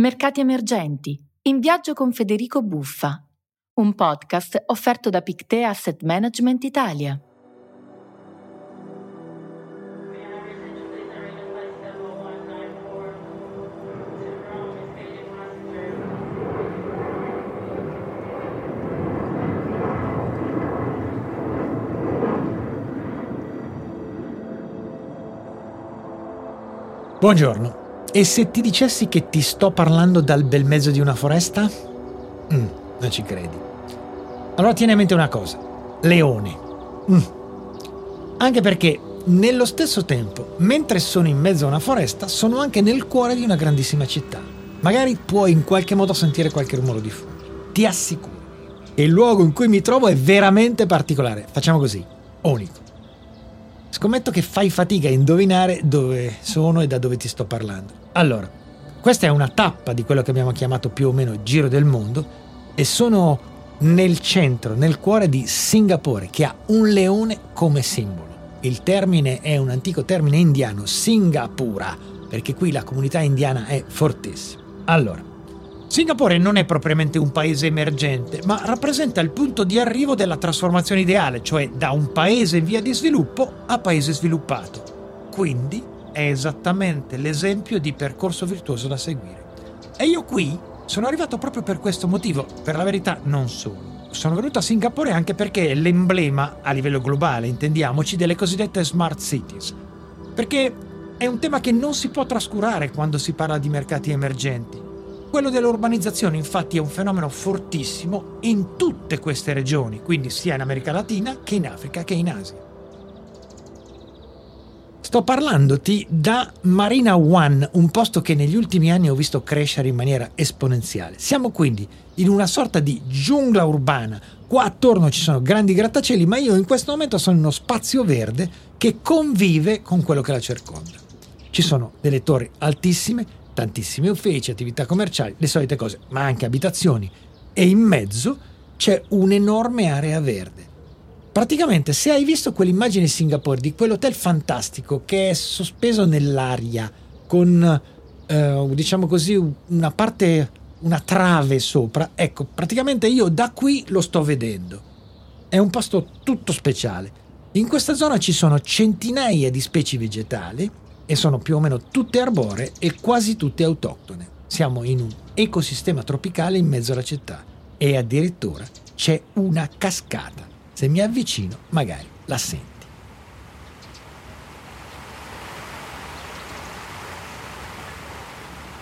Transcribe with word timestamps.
Mercati 0.00 0.38
emergenti, 0.38 1.20
in 1.42 1.58
viaggio 1.58 1.92
con 1.92 2.12
Federico 2.12 2.62
Buffa, 2.62 3.20
un 3.80 3.96
podcast 3.96 4.62
offerto 4.66 5.10
da 5.10 5.22
Pictea 5.22 5.70
Asset 5.70 6.04
Management 6.04 6.62
Italia. 6.62 7.20
Buongiorno. 27.18 27.87
E 28.10 28.24
se 28.24 28.50
ti 28.50 28.62
dicessi 28.62 29.08
che 29.08 29.28
ti 29.28 29.42
sto 29.42 29.70
parlando 29.70 30.20
dal 30.20 30.42
bel 30.42 30.64
mezzo 30.64 30.90
di 30.90 30.98
una 30.98 31.14
foresta? 31.14 31.70
Mm, 32.52 32.66
non 33.00 33.10
ci 33.10 33.22
credi. 33.22 33.56
Allora 34.56 34.72
tieni 34.72 34.92
a 34.92 34.96
mente 34.96 35.12
una 35.12 35.28
cosa. 35.28 35.58
Leone. 36.02 36.58
Mm. 37.10 37.20
Anche 38.38 38.60
perché 38.62 38.98
nello 39.24 39.66
stesso 39.66 40.06
tempo, 40.06 40.54
mentre 40.58 41.00
sono 41.00 41.28
in 41.28 41.38
mezzo 41.38 41.66
a 41.66 41.68
una 41.68 41.80
foresta, 41.80 42.28
sono 42.28 42.58
anche 42.60 42.80
nel 42.80 43.06
cuore 43.06 43.34
di 43.34 43.44
una 43.44 43.56
grandissima 43.56 44.06
città. 44.06 44.40
Magari 44.80 45.18
puoi 45.22 45.52
in 45.52 45.64
qualche 45.64 45.94
modo 45.94 46.14
sentire 46.14 46.50
qualche 46.50 46.76
rumore 46.76 47.02
di 47.02 47.10
fuoco. 47.10 47.70
Ti 47.72 47.84
assicuro. 47.84 48.36
E 48.94 49.02
il 49.02 49.10
luogo 49.10 49.42
in 49.42 49.52
cui 49.52 49.68
mi 49.68 49.82
trovo 49.82 50.08
è 50.08 50.16
veramente 50.16 50.86
particolare. 50.86 51.46
Facciamo 51.50 51.78
così. 51.78 52.02
Unico. 52.40 52.77
Scommetto 53.90 54.30
che 54.30 54.42
fai 54.42 54.70
fatica 54.70 55.08
a 55.08 55.12
indovinare 55.12 55.80
dove 55.82 56.36
sono 56.40 56.82
e 56.82 56.86
da 56.86 56.98
dove 56.98 57.16
ti 57.16 57.26
sto 57.26 57.46
parlando. 57.46 57.92
Allora, 58.12 58.48
questa 59.00 59.26
è 59.26 59.30
una 59.30 59.48
tappa 59.48 59.92
di 59.92 60.04
quello 60.04 60.22
che 60.22 60.30
abbiamo 60.30 60.52
chiamato 60.52 60.90
più 60.90 61.08
o 61.08 61.12
meno 61.12 61.42
Giro 61.42 61.68
del 61.68 61.84
Mondo 61.84 62.26
e 62.74 62.84
sono 62.84 63.56
nel 63.78 64.18
centro, 64.20 64.74
nel 64.74 64.98
cuore 64.98 65.28
di 65.28 65.46
Singapore, 65.46 66.28
che 66.30 66.44
ha 66.44 66.54
un 66.66 66.88
leone 66.88 67.38
come 67.52 67.82
simbolo. 67.82 68.26
Il 68.60 68.82
termine 68.82 69.40
è 69.40 69.56
un 69.56 69.70
antico 69.70 70.04
termine 70.04 70.36
indiano, 70.36 70.84
Singapura, 70.84 71.96
perché 72.28 72.54
qui 72.54 72.72
la 72.72 72.82
comunità 72.82 73.20
indiana 73.20 73.66
è 73.66 73.84
fortissima. 73.86 74.62
Allora, 74.86 75.22
Singapore 75.88 76.36
non 76.36 76.56
è 76.56 76.66
propriamente 76.66 77.18
un 77.18 77.32
paese 77.32 77.66
emergente, 77.66 78.40
ma 78.44 78.60
rappresenta 78.62 79.22
il 79.22 79.30
punto 79.30 79.64
di 79.64 79.78
arrivo 79.78 80.14
della 80.14 80.36
trasformazione 80.36 81.00
ideale, 81.00 81.42
cioè 81.42 81.70
da 81.70 81.92
un 81.92 82.12
paese 82.12 82.58
in 82.58 82.64
via 82.64 82.82
di 82.82 82.92
sviluppo 82.92 83.50
a 83.66 83.78
paese 83.78 84.12
sviluppato. 84.12 85.28
Quindi 85.32 85.82
è 86.12 86.28
esattamente 86.28 87.16
l'esempio 87.16 87.80
di 87.80 87.94
percorso 87.94 88.44
virtuoso 88.44 88.86
da 88.86 88.98
seguire. 88.98 89.46
E 89.96 90.04
io 90.04 90.24
qui 90.24 90.56
sono 90.84 91.06
arrivato 91.06 91.38
proprio 91.38 91.62
per 91.62 91.80
questo 91.80 92.06
motivo, 92.06 92.46
per 92.62 92.76
la 92.76 92.84
verità 92.84 93.18
non 93.22 93.48
solo. 93.48 94.06
Sono 94.10 94.34
venuto 94.34 94.58
a 94.58 94.62
Singapore 94.62 95.12
anche 95.12 95.34
perché 95.34 95.68
è 95.70 95.74
l'emblema, 95.74 96.58
a 96.60 96.72
livello 96.72 97.00
globale, 97.00 97.46
intendiamoci, 97.46 98.16
delle 98.16 98.36
cosiddette 98.36 98.84
smart 98.84 99.20
cities. 99.20 99.74
Perché 100.34 100.74
è 101.16 101.26
un 101.26 101.38
tema 101.38 101.60
che 101.60 101.72
non 101.72 101.94
si 101.94 102.10
può 102.10 102.26
trascurare 102.26 102.90
quando 102.90 103.16
si 103.16 103.32
parla 103.32 103.56
di 103.56 103.70
mercati 103.70 104.10
emergenti. 104.10 104.87
Quello 105.30 105.50
dell'urbanizzazione 105.50 106.36
infatti 106.36 106.78
è 106.78 106.80
un 106.80 106.88
fenomeno 106.88 107.28
fortissimo 107.28 108.38
in 108.40 108.76
tutte 108.76 109.18
queste 109.18 109.52
regioni, 109.52 110.00
quindi 110.02 110.30
sia 110.30 110.54
in 110.54 110.62
America 110.62 110.90
Latina 110.90 111.38
che 111.44 111.56
in 111.56 111.66
Africa 111.66 112.02
che 112.02 112.14
in 112.14 112.30
Asia. 112.30 112.66
Sto 115.00 115.22
parlandoti 115.22 116.06
da 116.08 116.52
Marina 116.62 117.16
One, 117.16 117.68
un 117.72 117.90
posto 117.90 118.20
che 118.20 118.34
negli 118.34 118.56
ultimi 118.56 118.90
anni 118.90 119.08
ho 119.08 119.14
visto 119.14 119.42
crescere 119.42 119.88
in 119.88 119.94
maniera 119.94 120.32
esponenziale. 120.34 121.16
Siamo 121.18 121.50
quindi 121.50 121.86
in 122.14 122.28
una 122.28 122.46
sorta 122.46 122.78
di 122.80 123.00
giungla 123.06 123.64
urbana. 123.64 124.20
Qua 124.46 124.64
attorno 124.64 125.10
ci 125.10 125.20
sono 125.20 125.40
grandi 125.40 125.72
grattacieli, 125.72 126.26
ma 126.26 126.36
io 126.38 126.56
in 126.56 126.66
questo 126.66 126.90
momento 126.90 127.16
sono 127.16 127.36
in 127.36 127.42
uno 127.42 127.50
spazio 127.50 128.04
verde 128.04 128.50
che 128.76 128.98
convive 129.02 129.82
con 129.82 130.02
quello 130.02 130.20
che 130.20 130.32
la 130.32 130.40
circonda. 130.40 130.98
Ci 131.50 131.62
sono 131.62 131.92
delle 132.00 132.22
torri 132.22 132.50
altissime, 132.58 133.26
tantissimi 133.58 134.06
uffici, 134.06 134.52
attività 134.52 134.86
commerciali, 134.86 135.34
le 135.36 135.46
solite 135.48 135.74
cose, 135.74 135.98
ma 136.10 136.22
anche 136.22 136.46
abitazioni. 136.46 137.10
E 137.52 137.66
in 137.66 137.80
mezzo 137.80 138.38
c'è 138.76 139.02
un'enorme 139.08 139.90
area 139.90 140.20
verde. 140.20 140.66
Praticamente, 141.32 141.92
se 141.92 142.12
hai 142.12 142.22
visto 142.22 142.52
quell'immagine 142.52 143.06
di 143.06 143.10
Singapore, 143.10 143.60
di 143.60 143.74
quell'hotel 143.74 144.14
fantastico 144.14 145.02
che 145.04 145.30
è 145.30 145.34
sospeso 145.34 146.04
nell'aria, 146.04 146.88
con, 147.26 147.82
eh, 148.26 148.68
diciamo 148.70 149.08
così, 149.08 149.34
una 149.66 149.90
parte, 149.90 150.50
una 150.80 151.00
trave 151.00 151.58
sopra, 151.58 152.10
ecco, 152.14 152.44
praticamente 152.44 153.08
io 153.08 153.28
da 153.28 153.50
qui 153.50 153.84
lo 153.88 154.00
sto 154.00 154.22
vedendo. 154.22 154.80
È 155.48 155.58
un 155.58 155.70
posto 155.70 156.06
tutto 156.22 156.52
speciale. 156.52 157.10
In 157.52 157.66
questa 157.66 157.94
zona 157.94 158.18
ci 158.18 158.32
sono 158.32 158.60
centinaia 158.60 159.50
di 159.50 159.60
specie 159.60 159.98
vegetali, 159.98 160.70
e 161.10 161.16
sono 161.16 161.38
più 161.38 161.56
o 161.56 161.60
meno 161.60 161.80
tutte 161.90 162.20
arboree 162.20 162.72
e 162.78 162.96
quasi 163.00 163.34
tutte 163.36 163.64
autoctone. 163.64 164.28
Siamo 164.46 164.84
in 164.84 165.00
un 165.00 165.10
ecosistema 165.32 166.02
tropicale 166.02 166.58
in 166.58 166.66
mezzo 166.66 166.92
alla 166.92 167.02
città 167.02 167.42
e 167.78 167.96
addirittura 167.96 168.66
c'è 168.94 169.18
una 169.34 169.66
cascata. 169.78 170.46
Se 170.74 170.86
mi 170.86 171.00
avvicino 171.00 171.56
magari 171.70 172.06
la 172.26 172.36
senti. 172.36 172.86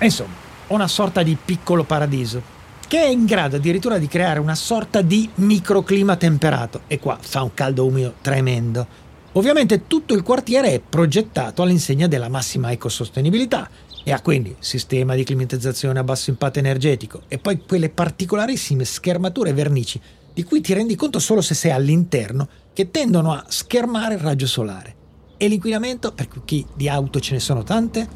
Insomma, 0.00 0.34
una 0.68 0.88
sorta 0.88 1.22
di 1.22 1.38
piccolo 1.42 1.84
paradiso 1.84 2.54
che 2.88 3.02
è 3.02 3.06
in 3.06 3.24
grado 3.24 3.56
addirittura 3.56 3.98
di 3.98 4.08
creare 4.08 4.40
una 4.40 4.54
sorta 4.56 5.00
di 5.00 5.28
microclima 5.36 6.16
temperato 6.16 6.82
e 6.88 6.98
qua 6.98 7.18
fa 7.20 7.42
un 7.42 7.54
caldo 7.54 7.86
umido 7.86 8.14
tremendo 8.20 9.04
Ovviamente 9.36 9.86
tutto 9.86 10.14
il 10.14 10.22
quartiere 10.22 10.72
è 10.72 10.80
progettato 10.80 11.60
all'insegna 11.60 12.06
della 12.06 12.30
massima 12.30 12.72
ecosostenibilità 12.72 13.68
e 14.02 14.10
ha 14.10 14.22
quindi 14.22 14.56
sistema 14.60 15.14
di 15.14 15.24
climatizzazione 15.24 15.98
a 15.98 16.04
basso 16.04 16.30
impatto 16.30 16.58
energetico 16.58 17.20
e 17.28 17.36
poi 17.36 17.60
quelle 17.66 17.90
particolarissime 17.90 18.86
schermature 18.86 19.52
vernici 19.52 20.00
di 20.32 20.42
cui 20.42 20.62
ti 20.62 20.72
rendi 20.72 20.94
conto 20.94 21.18
solo 21.18 21.42
se 21.42 21.52
sei 21.52 21.70
all'interno 21.70 22.48
che 22.72 22.90
tendono 22.90 23.32
a 23.32 23.44
schermare 23.46 24.14
il 24.14 24.20
raggio 24.20 24.46
solare. 24.46 24.94
E 25.36 25.48
l'inquinamento, 25.48 26.12
per 26.12 26.28
chi 26.46 26.64
di 26.74 26.88
auto 26.88 27.20
ce 27.20 27.34
ne 27.34 27.40
sono 27.40 27.62
tante, 27.62 28.08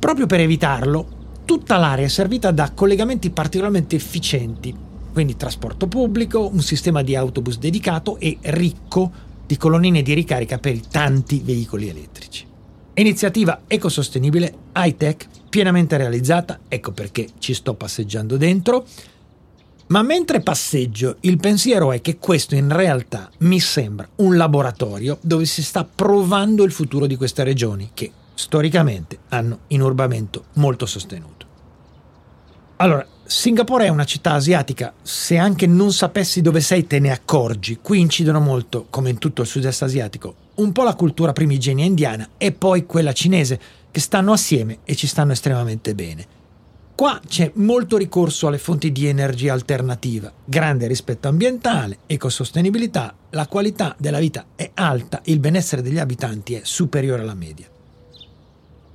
proprio 0.00 0.26
per 0.26 0.40
evitarlo, 0.40 1.06
tutta 1.44 1.76
l'area 1.76 2.06
è 2.06 2.08
servita 2.08 2.50
da 2.50 2.72
collegamenti 2.72 3.30
particolarmente 3.30 3.94
efficienti, 3.94 4.74
quindi 5.12 5.36
trasporto 5.36 5.86
pubblico, 5.86 6.48
un 6.52 6.60
sistema 6.60 7.02
di 7.02 7.14
autobus 7.14 7.56
dedicato 7.56 8.18
e 8.18 8.36
ricco 8.40 9.30
di 9.46 9.56
colonnine 9.56 10.02
di 10.02 10.14
ricarica 10.14 10.58
per 10.58 10.74
i 10.74 10.82
tanti 10.88 11.40
veicoli 11.44 11.88
elettrici. 11.88 12.46
Iniziativa 12.94 13.62
ecosostenibile, 13.66 14.54
high 14.74 14.96
tech, 14.96 15.26
pienamente 15.48 15.96
realizzata, 15.96 16.60
ecco 16.68 16.92
perché 16.92 17.28
ci 17.38 17.54
sto 17.54 17.74
passeggiando 17.74 18.36
dentro. 18.36 18.86
Ma 19.86 20.02
mentre 20.02 20.40
passeggio, 20.40 21.16
il 21.20 21.38
pensiero 21.38 21.92
è 21.92 22.00
che 22.00 22.18
questo 22.18 22.54
in 22.54 22.72
realtà 22.72 23.30
mi 23.38 23.60
sembra 23.60 24.08
un 24.16 24.36
laboratorio 24.36 25.18
dove 25.20 25.44
si 25.44 25.62
sta 25.62 25.84
provando 25.84 26.64
il 26.64 26.72
futuro 26.72 27.06
di 27.06 27.16
queste 27.16 27.44
regioni 27.44 27.90
che 27.92 28.10
storicamente 28.34 29.18
hanno 29.28 29.60
inurbamento 29.68 30.44
molto 30.54 30.86
sostenuto. 30.86 31.46
Allora, 32.76 33.06
Singapore 33.26 33.86
è 33.86 33.88
una 33.88 34.04
città 34.04 34.32
asiatica, 34.32 34.92
se 35.00 35.38
anche 35.38 35.66
non 35.66 35.92
sapessi 35.92 36.42
dove 36.42 36.60
sei 36.60 36.86
te 36.86 36.98
ne 36.98 37.10
accorgi. 37.10 37.78
Qui 37.80 37.98
incidono 37.98 38.38
molto, 38.38 38.86
come 38.90 39.08
in 39.08 39.18
tutto 39.18 39.40
il 39.40 39.48
sud-est 39.48 39.82
asiatico, 39.82 40.34
un 40.56 40.72
po' 40.72 40.82
la 40.82 40.94
cultura 40.94 41.32
primigenia 41.32 41.86
indiana 41.86 42.28
e 42.36 42.52
poi 42.52 42.84
quella 42.84 43.12
cinese, 43.12 43.58
che 43.90 44.00
stanno 44.00 44.32
assieme 44.32 44.80
e 44.84 44.94
ci 44.94 45.06
stanno 45.06 45.32
estremamente 45.32 45.94
bene. 45.94 46.26
Qua 46.94 47.18
c'è 47.26 47.50
molto 47.54 47.96
ricorso 47.96 48.46
alle 48.46 48.58
fonti 48.58 48.92
di 48.92 49.06
energia 49.06 49.54
alternativa, 49.54 50.30
grande 50.44 50.86
rispetto 50.86 51.26
ambientale, 51.26 52.00
ecosostenibilità, 52.06 53.14
la 53.30 53.46
qualità 53.46 53.96
della 53.98 54.18
vita 54.18 54.46
è 54.54 54.70
alta, 54.74 55.22
il 55.24 55.40
benessere 55.40 55.80
degli 55.80 55.98
abitanti 55.98 56.54
è 56.54 56.60
superiore 56.62 57.22
alla 57.22 57.34
media. 57.34 57.66